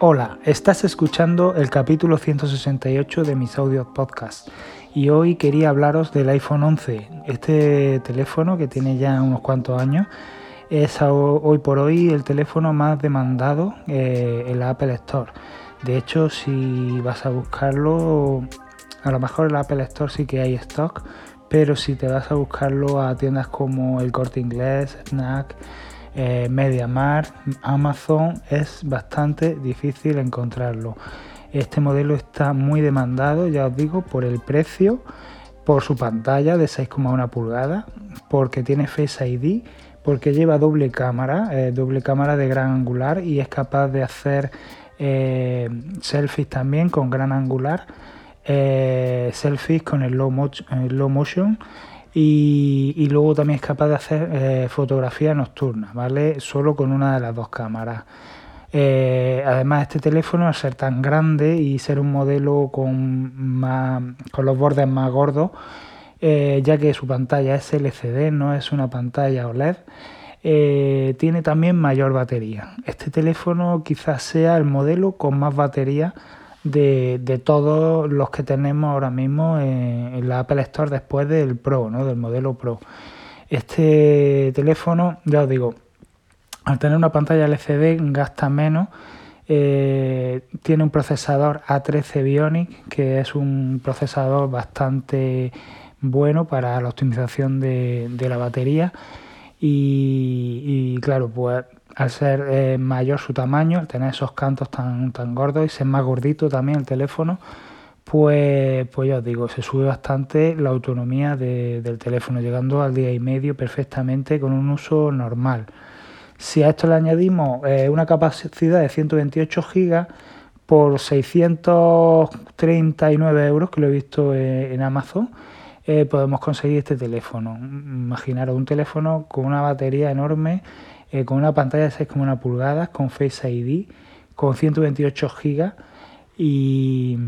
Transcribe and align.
Hola, 0.00 0.38
estás 0.44 0.84
escuchando 0.84 1.56
el 1.56 1.70
capítulo 1.70 2.18
168 2.18 3.24
de 3.24 3.34
mis 3.34 3.58
audios 3.58 3.88
podcast 3.88 4.46
y 4.94 5.08
hoy 5.08 5.34
quería 5.34 5.70
hablaros 5.70 6.12
del 6.12 6.28
iPhone 6.28 6.62
11. 6.62 7.08
Este 7.26 7.98
teléfono 7.98 8.56
que 8.56 8.68
tiene 8.68 8.96
ya 8.96 9.20
unos 9.20 9.40
cuantos 9.40 9.82
años 9.82 10.06
es 10.70 11.02
hoy 11.02 11.58
por 11.58 11.80
hoy 11.80 12.10
el 12.10 12.22
teléfono 12.22 12.72
más 12.72 13.02
demandado 13.02 13.74
eh, 13.88 14.44
en 14.46 14.60
la 14.60 14.70
Apple 14.70 14.94
Store. 14.94 15.32
De 15.82 15.96
hecho, 15.96 16.30
si 16.30 17.00
vas 17.00 17.26
a 17.26 17.30
buscarlo, 17.30 18.46
a 19.02 19.10
lo 19.10 19.18
mejor 19.18 19.48
en 19.48 19.54
la 19.54 19.60
Apple 19.62 19.82
Store 19.82 20.12
sí 20.12 20.26
que 20.26 20.40
hay 20.40 20.54
stock, 20.54 21.02
pero 21.48 21.74
si 21.74 21.96
te 21.96 22.06
vas 22.06 22.30
a 22.30 22.36
buscarlo 22.36 23.02
a 23.02 23.16
tiendas 23.16 23.48
como 23.48 24.00
el 24.00 24.12
Corte 24.12 24.38
Inglés, 24.38 24.96
Snack, 25.08 25.56
eh, 26.14 26.48
Amazon, 27.62 28.42
es 28.50 28.80
bastante 28.84 29.54
difícil 29.54 30.18
encontrarlo. 30.18 30.96
Este 31.52 31.80
modelo 31.80 32.14
está 32.14 32.52
muy 32.52 32.80
demandado, 32.80 33.48
ya 33.48 33.66
os 33.66 33.76
digo, 33.76 34.02
por 34.02 34.24
el 34.24 34.40
precio, 34.40 35.02
por 35.64 35.82
su 35.82 35.96
pantalla 35.96 36.56
de 36.56 36.66
6,1 36.66 37.28
pulgadas, 37.30 37.84
porque 38.28 38.62
tiene 38.62 38.86
Face 38.86 39.26
ID, 39.26 39.62
porque 40.02 40.32
lleva 40.32 40.58
doble 40.58 40.90
cámara, 40.90 41.48
eh, 41.52 41.72
doble 41.72 42.02
cámara 42.02 42.36
de 42.36 42.48
gran 42.48 42.70
angular 42.72 43.22
y 43.22 43.40
es 43.40 43.48
capaz 43.48 43.88
de 43.88 44.02
hacer 44.02 44.50
eh, 44.98 45.68
selfies 46.00 46.48
también 46.48 46.88
con 46.88 47.10
gran 47.10 47.32
angular, 47.32 47.86
selfies 48.44 49.82
con 49.82 50.02
el 50.02 50.14
low 50.14 50.30
motion 50.30 51.58
y, 52.20 53.08
luego 53.10 53.32
también 53.32 53.56
es 53.56 53.62
capaz 53.62 53.86
de 53.86 53.94
hacer 53.94 54.28
eh, 54.32 54.68
fotografía 54.68 55.34
nocturna, 55.34 55.90
¿vale? 55.94 56.40
Solo 56.40 56.74
con 56.74 56.90
una 56.90 57.14
de 57.14 57.20
las 57.20 57.32
dos 57.32 57.48
cámaras. 57.48 58.04
Eh, 58.72 59.44
además, 59.46 59.82
este 59.82 60.00
teléfono, 60.00 60.48
al 60.48 60.54
ser 60.54 60.74
tan 60.74 61.00
grande 61.00 61.56
y 61.56 61.78
ser 61.78 62.00
un 62.00 62.10
modelo 62.10 62.70
con, 62.72 63.32
más, 63.36 64.02
con 64.32 64.46
los 64.46 64.58
bordes 64.58 64.88
más 64.88 65.12
gordos, 65.12 65.52
eh, 66.20 66.60
ya 66.64 66.76
que 66.76 66.92
su 66.92 67.06
pantalla 67.06 67.54
es 67.54 67.72
LCD, 67.72 68.32
no 68.32 68.52
es 68.52 68.72
una 68.72 68.90
pantalla 68.90 69.46
OLED, 69.46 69.76
tiene 71.18 71.42
también 71.42 71.76
mayor 71.76 72.12
batería. 72.12 72.74
Este 72.84 73.12
teléfono 73.12 73.84
quizás 73.84 74.24
sea 74.24 74.56
el 74.56 74.64
modelo 74.64 75.12
con 75.12 75.38
más 75.38 75.54
batería 75.54 76.14
de, 76.64 77.40
todos 77.44 78.10
los 78.10 78.30
que 78.30 78.42
tenemos 78.42 78.90
ahora 78.92 79.10
mismo 79.10 79.58
en, 79.58 80.28
la 80.28 80.40
Apple 80.40 80.62
Store 80.62 80.90
después 80.90 81.28
del 81.28 81.56
Pro, 81.56 81.90
¿no? 81.90 82.04
del 82.04 82.16
modelo 82.16 82.54
Pro. 82.54 82.80
Este 83.48 84.52
teléfono, 84.54 85.18
ya 85.24 85.42
os 85.42 85.48
digo, 85.48 85.74
al 86.64 86.78
tener 86.78 86.96
una 86.96 87.12
pantalla 87.12 87.46
LCD 87.46 87.98
gasta 88.12 88.48
menos. 88.50 88.88
Eh, 89.50 90.42
tiene 90.62 90.82
un 90.82 90.90
procesador 90.90 91.62
A13 91.66 92.22
Bionic, 92.22 92.88
que 92.88 93.20
es 93.20 93.34
un 93.34 93.80
procesador 93.82 94.50
bastante 94.50 95.50
bueno 96.02 96.44
para 96.44 96.78
la 96.80 96.90
optimización 96.90 97.58
de, 97.58 98.10
la 98.20 98.36
batería. 98.36 98.92
Y, 99.60 100.94
y, 100.96 101.00
claro, 101.00 101.28
pues 101.30 101.64
al 101.98 102.10
ser 102.10 102.46
eh, 102.48 102.78
mayor 102.78 103.18
su 103.18 103.34
tamaño, 103.34 103.80
al 103.80 103.88
tener 103.88 104.10
esos 104.10 104.30
cantos 104.32 104.70
tan, 104.70 105.10
tan 105.10 105.34
gordos 105.34 105.66
y 105.66 105.68
ser 105.68 105.88
más 105.88 106.04
gordito 106.04 106.48
también 106.48 106.78
el 106.78 106.86
teléfono, 106.86 107.40
pues, 108.04 108.86
pues 108.88 109.08
ya 109.08 109.16
os 109.16 109.24
digo, 109.24 109.48
se 109.48 109.62
sube 109.62 109.84
bastante 109.84 110.54
la 110.54 110.70
autonomía 110.70 111.34
del 111.36 111.98
teléfono, 111.98 112.40
llegando 112.40 112.82
al 112.82 112.94
día 112.94 113.12
y 113.12 113.18
medio 113.18 113.56
perfectamente 113.56 114.38
con 114.38 114.52
un 114.52 114.70
uso 114.70 115.10
normal. 115.10 115.66
Si 116.38 116.62
a 116.62 116.68
esto 116.68 116.86
le 116.86 116.94
añadimos 116.94 117.66
eh, 117.66 117.88
una 117.88 118.06
capacidad 118.06 118.80
de 118.80 118.88
128 118.88 119.60
GB 119.60 120.06
por 120.66 121.00
639 121.00 123.46
euros, 123.48 123.70
que 123.70 123.80
lo 123.80 123.88
he 123.88 123.90
visto 123.90 124.34
eh, 124.34 124.72
en 124.72 124.82
Amazon, 124.82 125.30
podemos 126.10 126.40
conseguir 126.40 126.76
este 126.78 126.96
teléfono. 126.96 127.56
Imaginaros 127.56 128.54
un 128.54 128.66
teléfono 128.66 129.24
con 129.26 129.46
una 129.46 129.62
batería 129.62 130.10
enorme 130.10 130.62
eh, 131.10 131.24
con 131.24 131.38
una 131.38 131.54
pantalla 131.54 131.84
de 131.84 131.90
6,1 131.90 132.38
pulgadas, 132.38 132.90
con 132.90 133.10
Face 133.10 133.50
ID, 133.50 133.88
con 134.34 134.54
128 134.54 135.28
GB 135.28 135.72
y, 136.36 137.18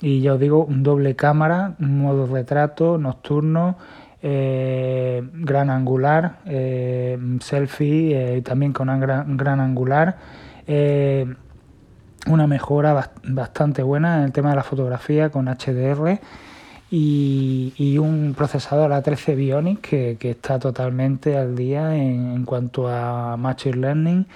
y 0.00 0.20
ya 0.20 0.34
os 0.34 0.40
digo, 0.40 0.64
un 0.64 0.82
doble 0.82 1.14
cámara, 1.14 1.74
modo 1.78 2.26
retrato, 2.26 2.98
nocturno, 2.98 3.76
eh, 4.22 5.22
gran 5.34 5.68
angular, 5.70 6.38
eh, 6.46 7.18
selfie, 7.40 8.40
también 8.42 8.72
con 8.72 8.88
un 8.88 9.00
gran, 9.00 9.36
gran 9.36 9.60
angular. 9.60 10.16
una 12.26 12.46
mejora 12.46 13.10
bastante 13.24 13.82
buena 13.82 14.18
en 14.18 14.24
el 14.24 14.32
tema 14.32 14.50
de 14.50 14.56
la 14.56 14.62
fotografía 14.62 15.30
con 15.30 15.48
HDR 15.48 16.20
y, 16.94 17.96
un 17.96 18.34
procesador 18.36 18.90
A13 18.90 19.34
Bionic 19.34 19.80
que, 19.80 20.30
está 20.30 20.58
totalmente 20.58 21.38
al 21.38 21.56
día 21.56 21.96
en, 21.96 22.44
cuanto 22.44 22.88
a 22.88 23.36
Machine 23.38 23.76
Learning 23.78 24.26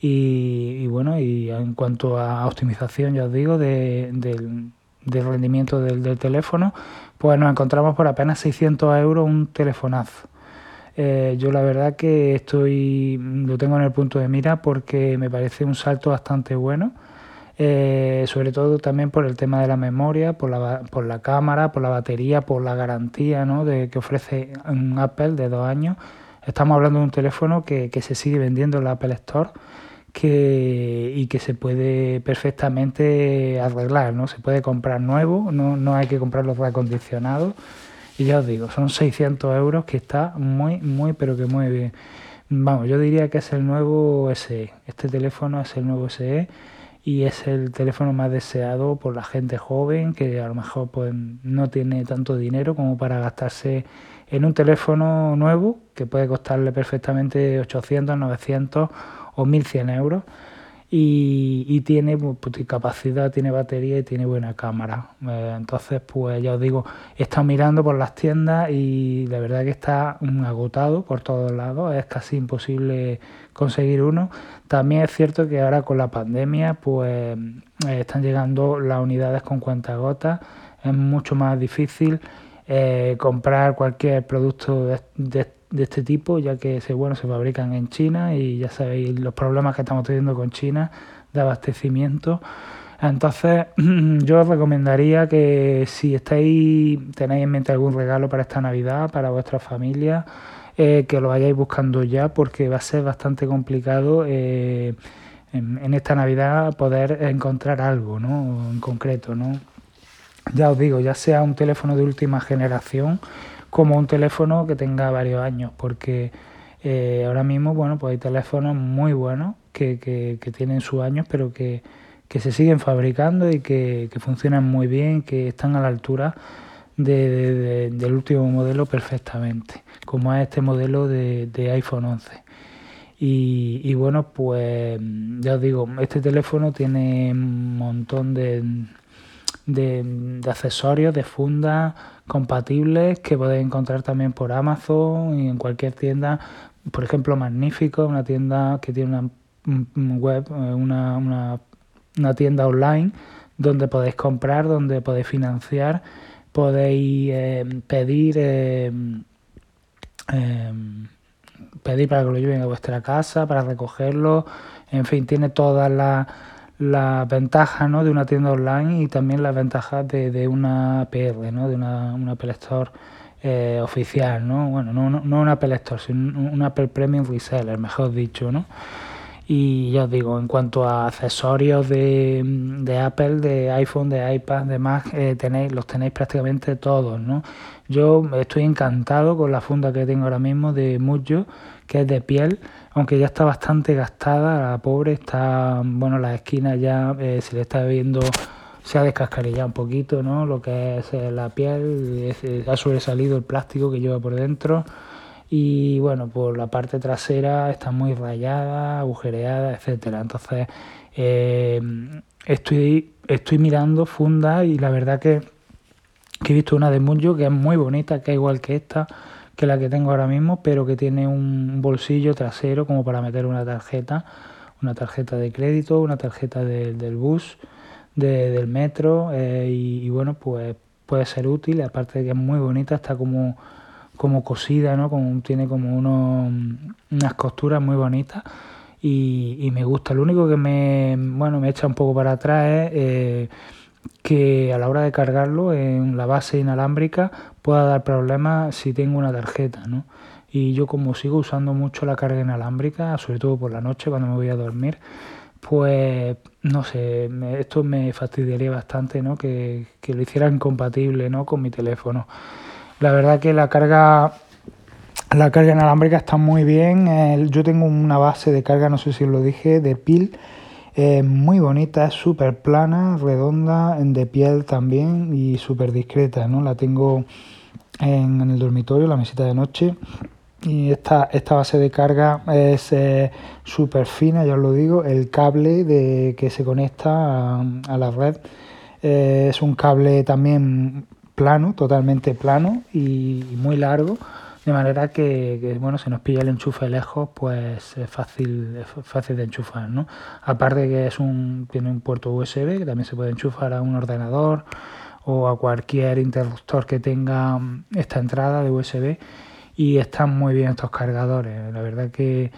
y, 0.00 0.86
bueno, 0.88 1.18
y 1.18 1.50
en 1.50 1.74
cuanto 1.74 2.18
a 2.18 2.46
optimización, 2.46 3.14
ya 3.14 3.24
os 3.24 3.32
digo, 3.32 3.56
del, 3.56 4.72
rendimiento 5.06 5.80
del, 5.80 6.18
teléfono, 6.18 6.74
pues 7.16 7.38
nos 7.38 7.50
encontramos 7.50 7.96
por 7.96 8.06
apenas 8.06 8.40
600 8.40 8.98
euros 8.98 9.24
un 9.24 9.46
telefonazo. 9.46 10.28
Eh, 10.96 11.36
yo 11.38 11.50
la 11.50 11.62
verdad 11.62 11.96
que 11.96 12.34
estoy 12.34 13.16
lo 13.18 13.56
tengo 13.56 13.76
en 13.76 13.82
el 13.84 13.92
punto 13.92 14.18
de 14.18 14.28
mira 14.28 14.60
porque 14.60 15.16
me 15.16 15.30
parece 15.30 15.64
un 15.64 15.74
salto 15.74 16.10
bastante 16.10 16.54
bueno 16.54 16.92
eh, 17.64 18.24
sobre 18.26 18.50
todo 18.50 18.78
también 18.78 19.12
por 19.12 19.24
el 19.24 19.36
tema 19.36 19.60
de 19.62 19.68
la 19.68 19.76
memoria, 19.76 20.32
por 20.32 20.50
la, 20.50 20.80
por 20.90 21.06
la 21.06 21.22
cámara, 21.22 21.70
por 21.70 21.80
la 21.80 21.90
batería, 21.90 22.40
por 22.40 22.60
la 22.60 22.74
garantía 22.74 23.44
¿no? 23.44 23.64
de, 23.64 23.88
que 23.88 24.00
ofrece 24.00 24.52
un 24.66 24.98
Apple 24.98 25.32
de 25.32 25.48
dos 25.48 25.64
años. 25.64 25.96
Estamos 26.44 26.74
hablando 26.74 26.98
de 26.98 27.04
un 27.04 27.12
teléfono 27.12 27.64
que, 27.64 27.88
se 28.02 28.16
sigue 28.16 28.40
vendiendo 28.40 28.78
en 28.78 28.84
la 28.84 28.92
Apple 28.92 29.14
Store 29.14 29.50
que, 30.12 31.12
y 31.14 31.28
que 31.28 31.38
se 31.38 31.54
puede 31.54 32.20
perfectamente 32.20 33.60
arreglar, 33.60 34.12
¿no? 34.12 34.26
Se 34.26 34.40
puede 34.40 34.60
comprar 34.60 35.00
nuevo, 35.00 35.52
no, 35.52 35.76
no 35.76 35.94
hay 35.94 36.08
que 36.08 36.18
comprarlo 36.18 36.54
reacondicionados. 36.54 37.54
Y 38.18 38.24
ya 38.24 38.40
os 38.40 38.46
digo, 38.46 38.72
son 38.72 38.88
600 38.88 39.56
euros 39.56 39.84
que 39.84 39.98
está 39.98 40.34
muy, 40.36 40.78
muy, 40.78 41.12
pero 41.12 41.36
que 41.36 41.46
muy 41.46 41.68
bien. 41.68 41.92
Vamos, 42.48 42.88
yo 42.88 42.98
diría 42.98 43.28
que 43.28 43.38
es 43.38 43.52
el 43.52 43.64
nuevo 43.64 44.28
SE. 44.34 44.72
Este 44.88 45.08
teléfono 45.08 45.60
es 45.60 45.76
el 45.76 45.86
nuevo 45.86 46.08
SE 46.08 46.48
y 47.04 47.24
es 47.24 47.46
el 47.48 47.72
teléfono 47.72 48.12
más 48.12 48.30
deseado 48.30 48.96
por 48.96 49.16
la 49.16 49.24
gente 49.24 49.58
joven 49.58 50.14
que 50.14 50.40
a 50.40 50.48
lo 50.48 50.54
mejor 50.54 50.88
pues, 50.90 51.12
no 51.14 51.68
tiene 51.68 52.04
tanto 52.04 52.36
dinero 52.36 52.74
como 52.74 52.96
para 52.96 53.18
gastarse 53.18 53.84
en 54.28 54.44
un 54.44 54.54
teléfono 54.54 55.36
nuevo 55.36 55.78
que 55.94 56.06
puede 56.06 56.28
costarle 56.28 56.72
perfectamente 56.72 57.60
800, 57.60 58.16
900 58.16 58.88
o 59.34 59.46
1100 59.46 59.90
euros 59.90 60.22
y, 60.94 61.80
tiene 61.80 62.18
pues, 62.18 62.36
pues, 62.38 62.66
capacidad, 62.66 63.32
tiene 63.32 63.50
batería 63.50 63.96
y 63.96 64.02
tiene 64.02 64.26
buena 64.26 64.54
cámara. 64.54 65.12
Eh, 65.26 65.54
entonces, 65.56 66.02
pues 66.02 66.42
ya 66.42 66.52
os 66.52 66.60
digo, 66.60 66.84
he 67.16 67.22
estado 67.22 67.44
mirando 67.44 67.82
por 67.82 67.96
las 67.96 68.14
tiendas 68.14 68.68
y 68.70 69.26
la 69.28 69.40
verdad 69.40 69.64
que 69.64 69.70
está 69.70 70.18
agotado 70.44 71.02
por 71.06 71.22
todos 71.22 71.50
lados, 71.50 71.94
es 71.94 72.04
casi 72.04 72.36
imposible 72.36 73.20
conseguir 73.54 74.02
uno. 74.02 74.28
También 74.68 75.00
es 75.00 75.12
cierto 75.12 75.48
que 75.48 75.62
ahora 75.62 75.80
con 75.80 75.96
la 75.96 76.10
pandemia, 76.10 76.74
pues 76.74 77.38
eh, 77.88 78.00
están 78.00 78.20
llegando 78.20 78.78
las 78.78 79.00
unidades 79.00 79.42
con 79.42 79.60
cuentagotas, 79.60 80.40
es 80.84 80.92
mucho 80.92 81.34
más 81.34 81.58
difícil 81.58 82.20
eh, 82.66 83.16
comprar 83.18 83.76
cualquier 83.76 84.26
producto 84.26 84.84
de, 84.84 85.00
de 85.16 85.46
de 85.72 85.82
este 85.84 86.02
tipo, 86.02 86.38
ya 86.38 86.56
que 86.56 86.80
se, 86.80 86.92
bueno, 86.92 87.16
se 87.16 87.26
fabrican 87.26 87.72
en 87.72 87.88
China 87.88 88.34
y 88.34 88.58
ya 88.58 88.68
sabéis 88.68 89.18
los 89.18 89.34
problemas 89.34 89.74
que 89.74 89.82
estamos 89.82 90.04
teniendo 90.04 90.34
con 90.34 90.50
China 90.50 90.90
de 91.32 91.40
abastecimiento. 91.40 92.40
Entonces, 93.00 93.66
yo 93.76 94.40
os 94.40 94.48
recomendaría 94.48 95.28
que 95.28 95.84
si 95.88 96.14
estáis, 96.14 97.00
tenéis 97.16 97.44
en 97.44 97.50
mente 97.50 97.72
algún 97.72 97.94
regalo 97.94 98.28
para 98.28 98.42
esta 98.42 98.60
Navidad, 98.60 99.10
para 99.10 99.30
vuestra 99.30 99.58
familia, 99.58 100.24
eh, 100.76 101.06
que 101.08 101.20
lo 101.20 101.28
vayáis 101.28 101.56
buscando 101.56 102.04
ya, 102.04 102.28
porque 102.28 102.68
va 102.68 102.76
a 102.76 102.80
ser 102.80 103.02
bastante 103.02 103.46
complicado 103.46 104.24
eh, 104.26 104.94
en, 105.52 105.94
esta 105.94 106.14
Navidad 106.14 106.76
poder 106.76 107.18
encontrar 107.22 107.80
algo, 107.80 108.20
¿no? 108.20 108.70
En 108.70 108.80
concreto, 108.80 109.34
¿no? 109.34 109.58
Ya 110.54 110.70
os 110.70 110.78
digo, 110.78 111.00
ya 111.00 111.14
sea 111.14 111.42
un 111.42 111.54
teléfono 111.54 111.96
de 111.96 112.02
última 112.02 112.40
generación 112.40 113.20
como 113.72 113.96
un 113.96 114.06
teléfono 114.06 114.66
que 114.66 114.76
tenga 114.76 115.10
varios 115.10 115.42
años, 115.42 115.72
porque 115.74 116.30
eh, 116.84 117.24
ahora 117.26 117.42
mismo, 117.42 117.72
bueno, 117.72 117.98
pues 117.98 118.12
hay 118.12 118.18
teléfonos 118.18 118.76
muy 118.76 119.14
buenos 119.14 119.54
que, 119.72 119.98
que, 119.98 120.52
tienen 120.52 120.82
sus 120.82 121.00
años, 121.00 121.26
pero 121.26 121.54
que, 121.54 121.82
se 122.28 122.52
siguen 122.52 122.80
fabricando 122.80 123.50
y 123.50 123.60
que, 123.60 124.10
funcionan 124.20 124.64
muy 124.64 124.88
bien, 124.88 125.22
que 125.22 125.48
están 125.48 125.74
a 125.74 125.80
la 125.80 125.88
altura 125.88 126.34
del 126.98 128.12
último 128.12 128.46
modelo 128.46 128.84
perfectamente, 128.84 129.82
como 130.04 130.34
es 130.34 130.42
este 130.42 130.60
modelo 130.60 131.08
de, 131.08 131.70
iPhone 131.72 132.04
11. 132.04 132.42
Y, 133.20 133.94
bueno, 133.94 134.34
pues 134.34 135.00
ya 135.40 135.54
os 135.54 135.62
digo, 135.62 135.88
este 135.98 136.20
teléfono 136.20 136.72
tiene 136.72 137.30
un 137.30 137.78
montón 137.78 138.34
de, 138.34 138.62
de, 139.66 140.40
accesorios, 140.48 141.14
de 141.14 141.22
fundas 141.22 141.94
compatibles 142.26 143.20
que 143.20 143.36
podéis 143.36 143.64
encontrar 143.64 144.02
también 144.02 144.32
por 144.32 144.52
Amazon 144.52 145.38
y 145.38 145.48
en 145.48 145.58
cualquier 145.58 145.92
tienda. 145.92 146.40
Por 146.90 147.04
ejemplo, 147.04 147.36
Magnífico, 147.36 148.06
una 148.06 148.24
tienda 148.24 148.78
que 148.80 148.92
tiene 148.92 149.30
una 149.66 150.16
web, 150.18 150.46
eh, 150.50 150.74
una, 150.74 151.16
una, 151.16 151.60
una 152.18 152.34
tienda 152.34 152.66
online 152.66 153.12
donde 153.58 153.88
podéis 153.88 154.16
comprar, 154.16 154.66
donde 154.66 155.00
podéis 155.00 155.26
financiar, 155.28 156.02
podéis 156.52 157.30
eh, 157.32 157.82
pedir 157.86 158.34
eh, 158.38 158.90
pedir 161.82 162.08
para 162.08 162.22
que 162.22 162.30
lo 162.30 162.38
lleven 162.38 162.62
a 162.62 162.66
vuestra 162.66 163.00
casa, 163.02 163.46
para 163.46 163.62
recogerlo, 163.62 164.46
en 164.90 165.04
fin, 165.04 165.26
tiene 165.26 165.48
todas 165.48 165.90
las 165.90 166.26
la 166.82 167.24
ventajas 167.28 167.88
¿no? 167.88 168.02
de 168.02 168.10
una 168.10 168.26
tienda 168.26 168.50
online 168.50 169.02
y 169.02 169.08
también 169.08 169.42
las 169.42 169.54
ventajas 169.54 170.06
de, 170.08 170.30
de 170.30 170.48
una 170.48 171.06
PR, 171.10 171.52
¿no? 171.52 171.68
de 171.68 171.76
una, 171.76 172.14
una 172.14 172.32
Apple 172.32 172.50
Store 172.52 172.90
eh, 173.42 173.80
oficial, 173.82 174.46
¿no? 174.46 174.68
Bueno, 174.68 174.92
no, 174.92 175.08
no, 175.08 175.20
no 175.24 175.40
una 175.40 175.52
Apple 175.52 175.74
Store, 175.76 176.00
sino 176.00 176.38
una 176.40 176.66
Apple 176.66 176.88
Premium 176.88 177.24
Reseller, 177.24 177.78
mejor 177.78 178.12
dicho, 178.12 178.50
¿no? 178.50 178.66
Y 179.46 179.90
ya 179.90 180.04
os 180.04 180.10
digo, 180.10 180.38
en 180.38 180.46
cuanto 180.46 180.84
a 180.88 181.06
accesorios 181.06 181.88
de, 181.88 182.42
de 182.44 182.98
Apple, 182.98 183.36
de 183.36 183.70
iPhone, 183.72 184.08
de 184.08 184.34
iPad, 184.34 184.64
de 184.64 184.78
Mac, 184.78 185.12
eh, 185.12 185.34
tenéis, 185.36 185.72
los 185.72 185.86
tenéis 185.86 186.12
prácticamente 186.12 186.76
todos, 186.76 187.20
¿no? 187.20 187.42
Yo 187.88 188.24
estoy 188.40 188.62
encantado 188.62 189.36
con 189.36 189.50
la 189.50 189.60
funda 189.60 189.92
que 189.92 190.06
tengo 190.06 190.24
ahora 190.24 190.38
mismo 190.38 190.72
de 190.72 190.98
Mujo, 190.98 191.46
que 191.86 192.02
es 192.02 192.06
de 192.06 192.20
piel, 192.20 192.60
aunque 192.92 193.18
ya 193.18 193.26
está 193.26 193.44
bastante 193.44 193.94
gastada, 193.94 194.70
la 194.70 194.78
pobre 194.78 195.14
está, 195.14 195.82
bueno, 195.84 196.18
las 196.18 196.36
esquinas 196.36 196.80
ya 196.80 197.14
eh, 197.18 197.40
se 197.42 197.56
le 197.56 197.62
está 197.62 197.84
viendo, 197.84 198.20
se 198.84 198.98
ha 198.98 199.02
descascarillado 199.02 199.66
un 199.66 199.72
poquito, 199.72 200.22
¿no? 200.22 200.46
Lo 200.46 200.62
que 200.62 200.98
es 200.98 201.12
eh, 201.12 201.32
la 201.32 201.48
piel, 201.48 202.34
ha 202.66 202.76
sobresalido 202.76 203.36
el 203.36 203.42
plástico 203.42 203.90
que 203.90 204.00
lleva 204.00 204.20
por 204.20 204.36
dentro 204.36 204.84
y 205.54 205.98
bueno, 205.98 206.28
por 206.28 206.56
la 206.56 206.68
parte 206.68 206.98
trasera 206.98 207.70
está 207.70 207.90
muy 207.90 208.14
rayada, 208.14 209.00
agujereada, 209.00 209.74
etcétera. 209.74 210.22
Entonces 210.22 210.66
eh, 211.14 211.78
estoy, 212.46 213.12
estoy 213.28 213.58
mirando 213.58 214.06
funda 214.06 214.64
y 214.64 214.78
la 214.78 214.88
verdad 214.88 215.20
que, 215.20 215.42
he 216.48 216.54
visto 216.54 216.74
una 216.74 216.90
de 216.90 217.00
Munjo 217.00 217.36
que 217.36 217.44
es 217.44 217.50
muy 217.50 217.76
bonita, 217.76 218.22
que 218.22 218.30
es 218.30 218.36
igual 218.36 218.62
que 218.62 218.76
esta, 218.76 219.06
que 219.54 219.66
la 219.66 219.78
que 219.78 219.90
tengo 219.90 220.10
ahora 220.10 220.26
mismo, 220.26 220.62
pero 220.62 220.86
que 220.86 220.96
tiene 220.96 221.26
un 221.26 221.82
bolsillo 221.82 222.34
trasero 222.34 222.86
como 222.86 223.04
para 223.04 223.20
meter 223.20 223.44
una 223.44 223.62
tarjeta, 223.62 224.24
una 224.80 224.94
tarjeta 224.94 225.36
de 225.36 225.52
crédito, 225.52 226.00
una 226.00 226.16
tarjeta 226.16 226.64
del 226.64 227.16
bus, 227.16 227.58
del 228.16 228.66
metro 228.68 229.32
eh, 229.34 229.68
y, 229.68 229.98
y 229.98 230.08
bueno, 230.08 230.32
pues 230.32 230.76
puede 231.04 231.26
ser 231.26 231.46
útil, 231.46 231.82
aparte 231.82 232.20
de 232.20 232.24
que 232.24 232.30
es 232.30 232.36
muy 232.36 232.58
bonita, 232.58 232.94
está 232.94 233.16
como 233.16 233.58
como 234.22 234.44
cosida, 234.44 234.96
¿no? 234.96 235.10
Como, 235.10 235.40
tiene 235.40 235.66
como 235.66 235.96
unos, 235.96 236.52
unas 237.10 237.34
costuras 237.34 237.82
muy 237.82 237.96
bonitas 237.96 238.44
y, 239.00 239.68
me 239.72 239.82
gusta. 239.82 240.14
Lo 240.14 240.22
único 240.22 240.48
que 240.48 240.56
me, 240.56 241.16
bueno, 241.18 241.58
me 241.58 241.68
echa 241.68 241.88
un 241.88 241.94
poco 241.94 242.14
para 242.14 242.30
atrás 242.30 242.66
es 242.66 242.90
eh, 242.94 243.48
que 244.22 244.72
a 244.72 244.78
la 244.78 244.88
hora 244.88 245.00
de 245.02 245.10
cargarlo 245.10 245.72
en 245.72 246.16
la 246.16 246.26
base 246.26 246.60
inalámbrica 246.60 247.32
pueda 247.62 247.82
dar 247.82 248.04
problemas 248.04 248.76
si 248.76 248.92
tengo 248.92 249.18
una 249.18 249.32
tarjeta, 249.32 249.82
¿no? 249.88 250.04
Y 250.52 250.72
yo 250.72 250.86
como 250.86 251.16
sigo 251.16 251.38
usando 251.38 251.74
mucho 251.74 252.06
la 252.06 252.14
carga 252.14 252.40
inalámbrica, 252.40 253.18
sobre 253.18 253.40
todo 253.40 253.56
por 253.56 253.72
la 253.72 253.80
noche 253.80 254.08
cuando 254.08 254.28
me 254.28 254.36
voy 254.36 254.50
a 254.50 254.54
dormir, 254.54 254.98
pues 255.58 256.36
no 256.62 256.84
sé, 256.84 257.28
esto 257.58 257.82
me 257.82 258.12
fastidiaría 258.12 258.70
bastante, 258.70 259.20
¿no? 259.20 259.36
Que, 259.36 259.86
que 260.00 260.14
lo 260.14 260.22
hicieran 260.22 260.60
compatible, 260.60 261.28
¿no? 261.28 261.44
Con 261.44 261.60
mi 261.60 261.70
teléfono. 261.70 262.28
La 263.02 263.10
verdad 263.10 263.40
que 263.40 263.52
la 263.52 263.68
carga 263.68 264.34
la 265.34 265.50
carga 265.50 265.72
inalámbrica 265.72 266.18
está 266.18 266.36
muy 266.36 266.62
bien. 266.62 267.48
yo 267.50 267.64
tengo 267.64 267.84
una 267.84 268.16
base 268.16 268.52
de 268.52 268.62
carga, 268.62 268.88
no 268.88 268.96
sé 268.96 269.12
si 269.12 269.26
lo 269.26 269.42
dije, 269.42 269.80
de 269.80 269.96
pil. 269.96 270.38
muy 271.24 271.58
bonita, 271.58 272.04
es 272.04 272.14
súper 272.14 272.62
plana, 272.62 273.16
redonda, 273.16 273.96
de 273.98 274.24
piel 274.26 274.64
también 274.64 275.34
y 275.34 275.58
súper 275.58 275.90
discreta. 275.90 276.46
¿no? 276.46 276.62
La 276.62 276.76
tengo 276.76 277.24
en, 277.98 278.40
el 278.40 278.56
dormitorio, 278.60 279.08
la 279.08 279.16
mesita 279.16 279.46
de 279.46 279.54
noche. 279.54 279.96
Y 280.62 280.92
esta, 280.92 281.28
esta 281.32 281.56
base 281.56 281.78
de 281.78 281.90
carga 281.90 282.42
es 282.54 282.92
eh, 282.92 283.32
súper 283.64 284.06
fina, 284.06 284.46
ya 284.46 284.52
os 284.52 284.60
lo 284.60 284.72
digo. 284.72 285.02
El 285.02 285.28
cable 285.28 285.82
de, 285.82 286.36
que 286.38 286.50
se 286.50 286.62
conecta 286.62 287.58
a, 287.58 287.98
la 287.98 288.12
red 288.12 288.36
eh, 289.02 289.48
es 289.50 289.60
un 289.60 289.74
cable 289.74 290.22
también 290.22 291.08
plano, 291.34 291.74
totalmente 291.74 292.34
plano 292.34 292.82
y 292.92 293.44
muy 293.56 293.76
largo, 293.76 294.18
de 294.64 294.72
manera 294.72 295.08
que, 295.08 295.76
bueno, 295.80 295.98
si 295.98 296.08
nos 296.08 296.20
pilla 296.20 296.42
el 296.42 296.48
enchufe 296.48 296.88
lejos, 296.88 297.30
pues 297.34 297.96
es 297.96 298.08
fácil, 298.08 298.78
fácil 299.02 299.36
de 299.36 299.44
enchufar, 299.44 299.88
¿no? 299.88 300.06
Aparte 300.44 300.88
que 300.88 301.08
es 301.08 301.18
un, 301.18 301.66
tiene 301.70 301.90
un 301.90 302.00
puerto 302.00 302.30
USB 302.30 302.78
que 302.78 302.86
también 302.86 303.04
se 303.04 303.16
puede 303.16 303.30
enchufar 303.30 303.72
a 303.72 303.82
un 303.82 303.96
ordenador 303.96 304.64
o 305.24 305.48
a 305.48 305.58
cualquier 305.58 306.18
interruptor 306.18 306.86
que 306.86 307.00
tenga 307.00 307.58
esta 307.94 308.20
entrada 308.20 308.62
de 308.62 308.70
USB 308.70 309.18
y 309.76 309.98
están 309.98 310.38
muy 310.38 310.54
bien 310.54 310.70
estos 310.70 310.90
cargadores, 310.90 311.72
la 311.72 311.82
verdad 311.82 312.10
que, 312.10 312.52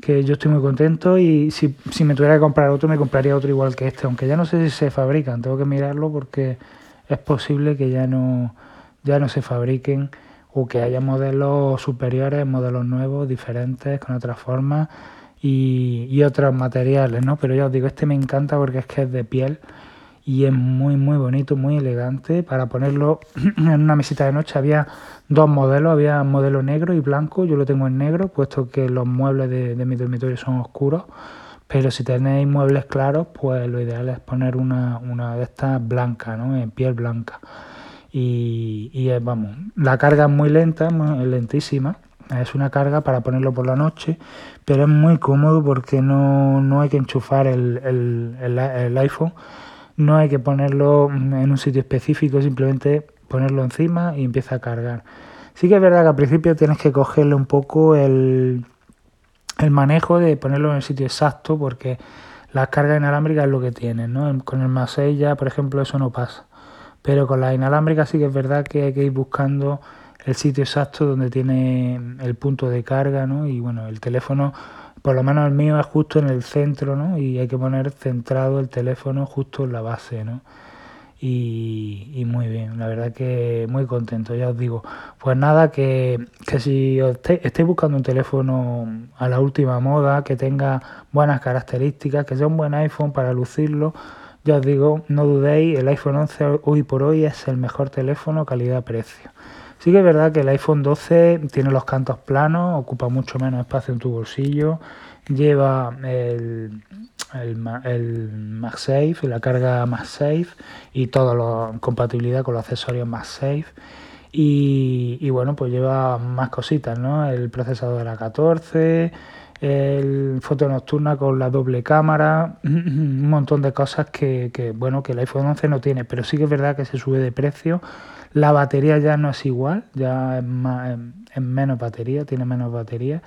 que 0.00 0.22
yo 0.22 0.34
estoy 0.34 0.52
muy 0.52 0.60
contento 0.60 1.18
y 1.18 1.50
si, 1.50 1.74
si 1.90 2.04
me 2.04 2.14
tuviera 2.14 2.34
que 2.34 2.40
comprar 2.40 2.70
otro 2.70 2.88
me 2.88 2.96
compraría 2.96 3.34
otro 3.34 3.48
igual 3.48 3.74
que 3.74 3.88
este, 3.88 4.06
aunque 4.06 4.28
ya 4.28 4.36
no 4.36 4.44
sé 4.44 4.62
si 4.64 4.70
se 4.70 4.90
fabrican, 4.90 5.42
tengo 5.42 5.56
que 5.58 5.64
mirarlo 5.64 6.12
porque 6.12 6.58
es 7.08 7.18
posible 7.18 7.76
que 7.76 7.90
ya 7.90 8.06
no, 8.06 8.54
ya 9.02 9.18
no 9.18 9.28
se 9.28 9.42
fabriquen 9.42 10.10
o 10.52 10.66
que 10.66 10.82
haya 10.82 11.00
modelos 11.00 11.80
superiores, 11.80 12.46
modelos 12.46 12.84
nuevos, 12.84 13.28
diferentes, 13.28 14.00
con 14.00 14.16
otras 14.16 14.38
formas 14.38 14.88
y, 15.40 16.06
y 16.10 16.22
otros 16.22 16.54
materiales, 16.54 17.24
¿no? 17.24 17.36
Pero 17.36 17.54
ya 17.54 17.66
os 17.66 17.72
digo, 17.72 17.86
este 17.86 18.06
me 18.06 18.14
encanta 18.14 18.56
porque 18.56 18.78
es 18.78 18.86
que 18.86 19.02
es 19.02 19.12
de 19.12 19.24
piel 19.24 19.58
y 20.24 20.44
es 20.44 20.52
muy, 20.52 20.96
muy 20.96 21.16
bonito, 21.16 21.56
muy 21.56 21.76
elegante. 21.76 22.42
Para 22.42 22.66
ponerlo 22.66 23.20
en 23.56 23.80
una 23.82 23.96
mesita 23.96 24.26
de 24.26 24.32
noche 24.32 24.58
había 24.58 24.86
dos 25.28 25.48
modelos, 25.48 25.92
había 25.92 26.22
modelo 26.24 26.62
negro 26.62 26.92
y 26.92 27.00
blanco, 27.00 27.44
yo 27.44 27.56
lo 27.56 27.64
tengo 27.64 27.86
en 27.86 27.98
negro, 27.98 28.28
puesto 28.28 28.68
que 28.68 28.88
los 28.88 29.06
muebles 29.06 29.48
de, 29.48 29.74
de 29.74 29.84
mi 29.84 29.96
dormitorio 29.96 30.36
son 30.36 30.60
oscuros 30.60 31.04
pero 31.68 31.90
si 31.90 32.02
tenéis 32.02 32.48
muebles 32.48 32.86
claros, 32.86 33.28
pues 33.38 33.68
lo 33.68 33.80
ideal 33.80 34.08
es 34.08 34.18
poner 34.20 34.56
una, 34.56 34.98
una 34.98 35.36
de 35.36 35.42
estas 35.44 35.86
blancas, 35.86 36.38
¿no? 36.38 36.56
En 36.56 36.70
piel 36.70 36.94
blanca. 36.94 37.40
Y, 38.10 38.90
y 38.94 39.10
vamos, 39.20 39.56
la 39.76 39.98
carga 39.98 40.24
es 40.24 40.30
muy 40.30 40.48
lenta, 40.48 40.88
es 40.88 41.26
lentísima. 41.26 41.98
Es 42.40 42.54
una 42.54 42.68
carga 42.68 43.02
para 43.02 43.22
ponerlo 43.22 43.54
por 43.54 43.66
la 43.66 43.74
noche, 43.74 44.18
pero 44.66 44.82
es 44.82 44.88
muy 44.88 45.16
cómodo 45.18 45.64
porque 45.64 46.02
no, 46.02 46.60
no 46.60 46.82
hay 46.82 46.90
que 46.90 46.98
enchufar 46.98 47.46
el, 47.46 47.78
el, 47.82 48.36
el, 48.42 48.58
el 48.58 48.98
iPhone, 48.98 49.32
no 49.96 50.16
hay 50.16 50.28
que 50.28 50.38
ponerlo 50.38 51.10
en 51.10 51.50
un 51.50 51.56
sitio 51.56 51.80
específico, 51.80 52.42
simplemente 52.42 53.06
ponerlo 53.28 53.64
encima 53.64 54.14
y 54.14 54.24
empieza 54.24 54.56
a 54.56 54.58
cargar. 54.58 55.04
Sí 55.54 55.68
que 55.70 55.76
es 55.76 55.80
verdad 55.80 56.02
que 56.02 56.08
al 56.08 56.16
principio 56.16 56.54
tienes 56.54 56.78
que 56.78 56.92
cogerle 56.92 57.34
un 57.34 57.46
poco 57.46 57.96
el, 57.96 58.64
el 59.58 59.70
manejo 59.70 60.18
de 60.18 60.36
ponerlo 60.36 60.70
en 60.70 60.76
el 60.76 60.82
sitio 60.82 61.06
exacto 61.06 61.58
porque 61.58 61.98
la 62.52 62.68
carga 62.68 62.96
inalámbrica 62.96 63.44
es 63.44 63.50
lo 63.50 63.60
que 63.60 63.72
tiene, 63.72 64.08
¿no? 64.08 64.42
Con 64.44 64.62
el 64.62 64.68
más 64.68 64.92
6 64.92 65.18
ya, 65.18 65.34
por 65.34 65.48
ejemplo, 65.48 65.82
eso 65.82 65.98
no 65.98 66.10
pasa. 66.10 66.46
Pero 67.02 67.26
con 67.26 67.40
la 67.40 67.54
inalámbrica 67.54 68.06
sí 68.06 68.18
que 68.18 68.26
es 68.26 68.32
verdad 68.32 68.64
que 68.64 68.84
hay 68.84 68.92
que 68.94 69.04
ir 69.04 69.12
buscando 69.12 69.80
el 70.24 70.34
sitio 70.34 70.64
exacto 70.64 71.06
donde 71.06 71.30
tiene 71.30 71.96
el 72.20 72.34
punto 72.34 72.68
de 72.68 72.84
carga, 72.84 73.26
¿no? 73.26 73.46
Y 73.46 73.60
bueno, 73.60 73.86
el 73.86 74.00
teléfono, 74.00 74.52
por 75.02 75.14
lo 75.14 75.22
menos 75.22 75.46
el 75.46 75.54
mío 75.54 75.78
es 75.78 75.86
justo 75.86 76.18
en 76.18 76.28
el 76.28 76.42
centro, 76.42 76.96
¿no? 76.96 77.18
Y 77.18 77.38
hay 77.38 77.48
que 77.48 77.58
poner 77.58 77.90
centrado 77.90 78.60
el 78.60 78.68
teléfono 78.68 79.26
justo 79.26 79.64
en 79.64 79.72
la 79.72 79.80
base, 79.80 80.24
¿no? 80.24 80.42
Y, 81.20 82.24
muy 82.26 82.46
bien, 82.46 82.78
la 82.78 82.86
verdad 82.86 83.12
que 83.12 83.66
muy 83.68 83.86
contento, 83.86 84.34
ya 84.34 84.50
os 84.50 84.58
digo. 84.58 84.84
Pues 85.18 85.36
nada, 85.36 85.70
que, 85.70 86.24
que 86.46 86.60
si 86.60 87.00
estáis 87.00 87.66
buscando 87.66 87.96
un 87.96 88.04
teléfono 88.04 88.86
a 89.16 89.28
la 89.28 89.40
última 89.40 89.80
moda, 89.80 90.22
que 90.22 90.36
tenga 90.36 90.80
buenas 91.10 91.40
características, 91.40 92.24
que 92.24 92.36
sea 92.36 92.46
un 92.46 92.56
buen 92.56 92.74
iPhone 92.74 93.12
para 93.12 93.32
lucirlo, 93.32 93.94
ya 94.44 94.56
os 94.56 94.62
digo, 94.62 95.02
no 95.08 95.26
dudéis, 95.26 95.78
el 95.78 95.88
iPhone 95.88 96.16
11 96.16 96.60
hoy 96.62 96.82
por 96.84 97.02
hoy 97.02 97.24
es 97.24 97.48
el 97.48 97.56
mejor 97.56 97.90
teléfono 97.90 98.46
calidad-precio. 98.46 99.30
Sí 99.78 99.92
que 99.92 99.98
es 99.98 100.04
verdad 100.04 100.32
que 100.32 100.40
el 100.40 100.48
iPhone 100.48 100.82
12 100.82 101.40
tiene 101.52 101.70
los 101.70 101.84
cantos 101.84 102.18
planos, 102.18 102.80
ocupa 102.80 103.08
mucho 103.08 103.38
menos 103.38 103.60
espacio 103.60 103.92
en 103.92 104.00
tu 104.00 104.10
bolsillo, 104.10 104.80
lleva 105.28 105.96
el, 106.02 106.82
el, 107.34 107.58
el 107.84 108.30
MagSafe, 108.32 109.28
la 109.28 109.40
carga 109.40 109.84
MagSafe 109.86 110.48
y 110.92 111.08
toda 111.08 111.34
la 111.34 111.78
compatibilidad 111.78 112.42
con 112.42 112.54
los 112.54 112.62
accesorios 112.62 113.06
MagSafe. 113.06 113.66
Y, 114.32 115.18
y 115.20 115.30
bueno, 115.30 115.56
pues 115.56 115.72
lleva 115.72 116.18
más 116.18 116.50
cositas, 116.50 116.98
¿no? 116.98 117.28
El 117.30 117.50
procesador 117.50 118.06
A14, 118.06 119.10
el 119.60 120.38
foto 120.42 120.68
nocturna 120.68 121.16
con 121.16 121.38
la 121.38 121.50
doble 121.50 121.82
cámara, 121.82 122.58
un 122.64 123.28
montón 123.28 123.62
de 123.62 123.72
cosas 123.72 124.10
que, 124.10 124.50
que, 124.52 124.72
bueno, 124.72 125.02
que 125.02 125.12
el 125.12 125.18
iPhone 125.20 125.46
11 125.46 125.68
no 125.68 125.80
tiene, 125.80 126.04
pero 126.04 126.24
sí 126.24 126.36
que 126.36 126.44
es 126.44 126.50
verdad 126.50 126.76
que 126.76 126.84
se 126.84 126.98
sube 126.98 127.18
de 127.18 127.32
precio. 127.32 127.80
La 128.34 128.52
batería 128.52 128.98
ya 128.98 129.16
no 129.16 129.30
es 129.30 129.46
igual, 129.46 129.84
ya 129.94 130.38
es, 130.38 130.44
más, 130.44 130.98
es 131.34 131.42
menos 131.42 131.78
batería, 131.78 132.24
tiene 132.24 132.44
menos 132.44 132.70
batería. 132.70 133.22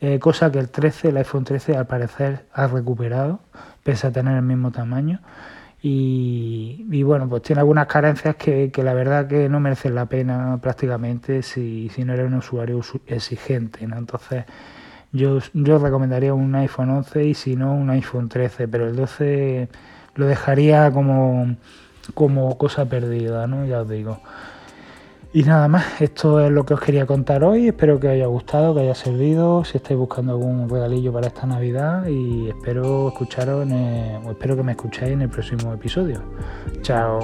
Eh, 0.00 0.18
cosa 0.18 0.50
que 0.50 0.58
el 0.58 0.70
13, 0.70 1.10
el 1.10 1.16
iPhone 1.18 1.44
13 1.44 1.76
al 1.76 1.86
parecer 1.86 2.46
ha 2.54 2.66
recuperado, 2.66 3.40
pese 3.82 4.06
a 4.06 4.12
tener 4.12 4.36
el 4.36 4.42
mismo 4.42 4.70
tamaño. 4.70 5.20
Y, 5.82 6.86
y 6.90 7.02
bueno, 7.02 7.28
pues 7.28 7.42
tiene 7.42 7.60
algunas 7.60 7.86
carencias 7.86 8.36
que, 8.36 8.70
que, 8.70 8.82
la 8.82 8.92
verdad 8.94 9.26
que 9.26 9.48
no 9.48 9.60
merecen 9.60 9.94
la 9.94 10.06
pena 10.06 10.58
prácticamente 10.60 11.42
si, 11.42 11.88
si 11.90 12.04
no 12.04 12.12
eres 12.12 12.26
un 12.26 12.34
usuario 12.34 12.80
exigente. 13.06 13.86
¿no? 13.86 13.96
Entonces 13.96 14.44
yo, 15.12 15.38
yo 15.54 15.78
recomendaría 15.78 16.34
un 16.34 16.54
iPhone 16.54 16.90
11 16.90 17.24
y 17.24 17.34
si 17.34 17.56
no 17.56 17.74
un 17.74 17.90
iPhone 17.90 18.28
13, 18.28 18.68
pero 18.68 18.86
el 18.88 18.96
12 18.96 19.68
lo 20.14 20.26
dejaría 20.26 20.90
como, 20.92 21.56
como 22.14 22.56
cosa 22.58 22.86
perdida, 22.86 23.46
¿no? 23.46 23.64
Ya 23.66 23.82
os 23.82 23.88
digo. 23.88 24.20
Y 25.32 25.44
nada 25.44 25.68
más, 25.68 26.00
esto 26.00 26.40
es 26.44 26.50
lo 26.50 26.64
que 26.64 26.74
os 26.74 26.80
quería 26.80 27.06
contar 27.06 27.44
hoy. 27.44 27.68
Espero 27.68 28.00
que 28.00 28.08
os 28.08 28.14
haya 28.14 28.26
gustado, 28.26 28.74
que 28.74 28.80
haya 28.80 28.96
servido. 28.96 29.64
Si 29.64 29.76
estáis 29.76 29.98
buscando 29.98 30.32
algún 30.32 30.68
regalillo 30.68 31.12
para 31.12 31.28
esta 31.28 31.46
Navidad, 31.46 32.06
y 32.06 32.48
espero 32.48 33.08
escucharos, 33.08 33.62
en 33.62 33.72
el, 33.72 34.26
espero 34.28 34.56
que 34.56 34.64
me 34.64 34.72
escucháis 34.72 35.12
en 35.12 35.22
el 35.22 35.28
próximo 35.28 35.72
episodio. 35.72 36.20
Chao. 36.82 37.20